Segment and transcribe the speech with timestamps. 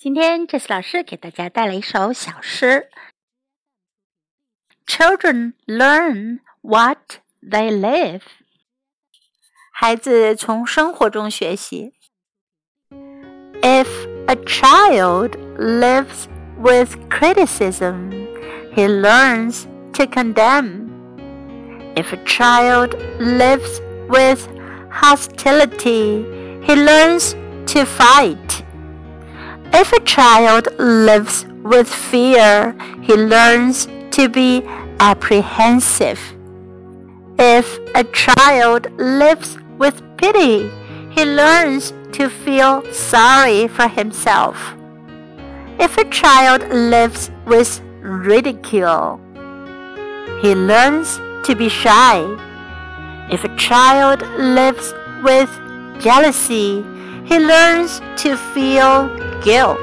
[0.00, 2.90] 今天这次老师给大家带来一首小诗。
[4.86, 8.22] Children learn what they live。
[9.72, 11.94] 孩子从生活中学习。
[13.62, 13.88] If
[14.26, 16.26] a child lives
[16.58, 18.10] with criticism,
[18.74, 19.64] he learns
[19.94, 20.88] to condemn.
[21.94, 24.46] If a child lives with
[24.90, 26.24] hostility,
[26.64, 27.32] he learns
[27.72, 28.59] to fight.
[29.73, 34.63] If a child lives with fear, he learns to be
[34.99, 36.19] apprehensive.
[37.39, 40.69] If a child lives with pity,
[41.11, 44.75] he learns to feel sorry for himself.
[45.79, 49.19] If a child lives with ridicule,
[50.41, 52.19] he learns to be shy.
[53.31, 55.49] If a child lives with
[56.01, 56.83] jealousy,
[57.25, 59.09] he learns to feel
[59.41, 59.79] guilt.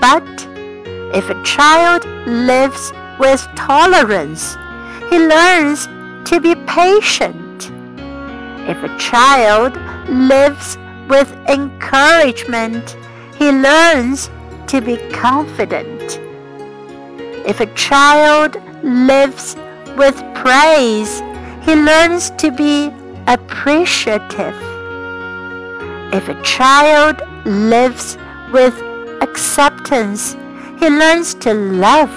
[0.00, 0.28] But
[1.14, 4.56] if a child lives with tolerance,
[5.10, 5.86] he learns
[6.28, 7.70] to be patient.
[8.68, 9.74] If a child
[10.08, 10.76] lives
[11.08, 12.96] with encouragement,
[13.36, 14.30] he learns
[14.66, 16.20] to be confident.
[17.46, 19.56] If a child lives
[19.96, 21.20] with praise,
[21.62, 22.92] he learns to be
[23.26, 24.77] appreciative.
[26.10, 28.16] If a child lives
[28.50, 28.74] with
[29.20, 30.36] acceptance,
[30.80, 32.10] he learns to love.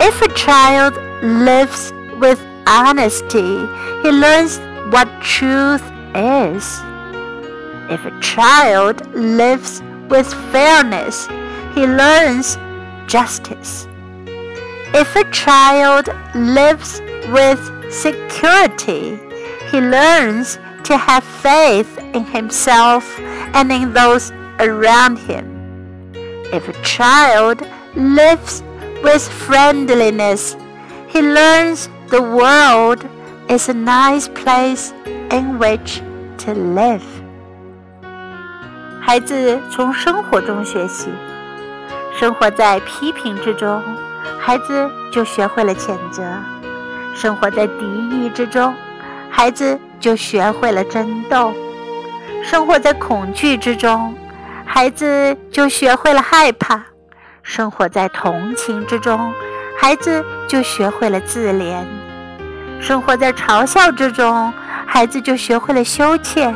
[0.00, 3.66] If a child lives with honesty,
[4.02, 4.58] he learns
[4.90, 5.82] what truth
[6.14, 6.80] is.
[7.90, 11.26] If a child lives with fairness,
[11.74, 12.56] he learns
[13.06, 13.86] justice.
[14.94, 19.20] If a child lives with security,
[19.70, 23.19] he learns to have faith in himself
[23.53, 25.45] and in those around him.
[26.51, 27.61] If a child
[27.95, 28.63] lives
[29.03, 30.55] with friendliness,
[31.07, 33.05] he learns the world
[33.47, 34.93] is a nice place
[35.29, 36.01] in which
[36.39, 37.03] to live.
[39.01, 41.09] 孩子从生活中学习，
[42.17, 43.81] 生活在批评之中，
[44.39, 46.21] 孩子就学会了谴责；
[47.15, 48.73] 生活在敌意之中，
[49.29, 51.52] 孩子 就学会了争斗；
[52.40, 54.14] 生活在恐惧之中，
[54.64, 56.78] 孩子就学会了害怕；
[57.42, 59.34] 生活在同情之中，
[59.76, 61.84] 孩子就学会了自怜；
[62.80, 64.54] 生活在嘲笑之中，
[64.86, 66.54] 孩子就学会了羞怯；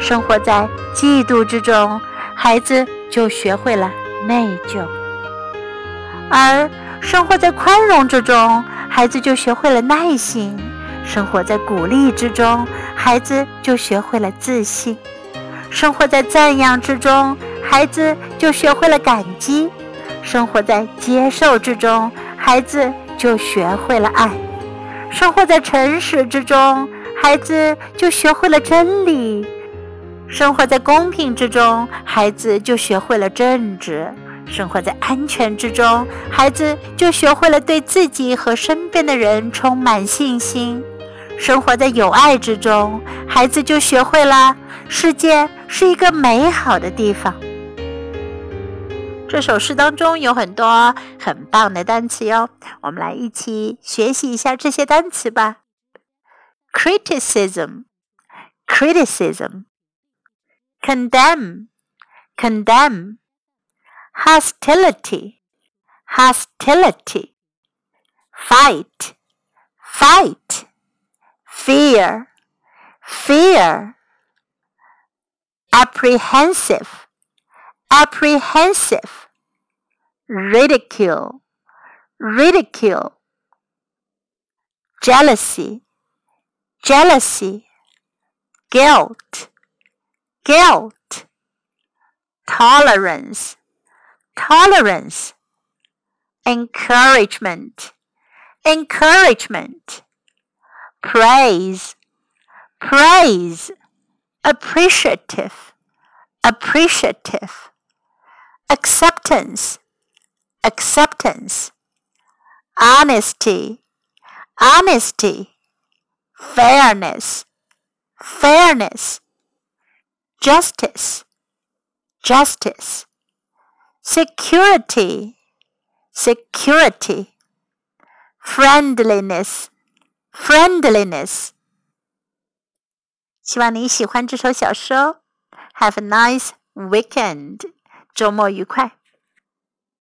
[0.00, 2.00] 生活在嫉妒之中，
[2.34, 3.88] 孩子就学会了
[4.26, 4.84] 内疚；
[6.28, 6.68] 而
[7.00, 10.58] 生活在宽容之中，孩子就学会了耐心。
[11.04, 14.94] 生活在鼓励之中，孩子就学会了自信；
[15.70, 19.68] 生活在赞扬之中，孩子就学会了感激；
[20.22, 24.28] 生活在接受之中，孩子就学会了爱；
[25.10, 26.88] 生活在诚实之中，
[27.20, 29.44] 孩子就学会了真理；
[30.28, 34.06] 生活在公平之中，孩子就学会了正直；
[34.46, 40.82] 生活在安全之中，孩子就学会了对自己和身边的人充满信心。
[41.42, 44.56] 生活在友爱之中，孩子就学会了
[44.88, 47.34] 世界是一个美好的地方。
[49.28, 52.48] 这首诗当中有很多很棒的单词哟，
[52.80, 55.62] 我们来一起学习一下这些单词吧。
[56.72, 57.86] Criticism,
[58.68, 59.64] criticism,
[60.80, 61.66] condemn,
[62.36, 63.16] condemn,
[64.14, 65.40] hostility,
[66.06, 67.32] hostility,
[68.32, 69.16] fight,
[69.92, 70.36] fight
[71.64, 72.26] fear,
[73.06, 73.94] fear,
[75.72, 77.06] apprehensive,
[77.88, 79.28] apprehensive,
[80.28, 81.42] ridicule,
[82.18, 83.12] ridicule,
[85.04, 85.82] jealousy,
[86.84, 87.66] jealousy,
[88.72, 89.48] guilt,
[90.44, 91.26] guilt,
[92.48, 93.56] tolerance,
[94.36, 95.34] tolerance,
[96.44, 97.92] encouragement,
[98.66, 100.02] encouragement
[101.02, 101.96] praise,
[102.80, 103.70] praise,
[104.44, 105.72] appreciative,
[106.44, 107.70] appreciative,
[108.70, 109.78] acceptance,
[110.64, 111.72] acceptance,
[112.80, 113.82] honesty,
[114.60, 115.50] honesty,
[116.38, 117.44] fairness,
[118.22, 119.20] fairness,
[120.40, 121.24] justice,
[122.22, 123.06] justice,
[124.02, 125.36] security,
[126.12, 127.34] security,
[128.38, 129.70] friendliness,
[130.31, 131.49] friendliness。
[133.41, 135.21] 希望你喜欢这首小说。
[135.75, 137.61] Have a nice weekend.
[138.13, 138.97] 周末愉快。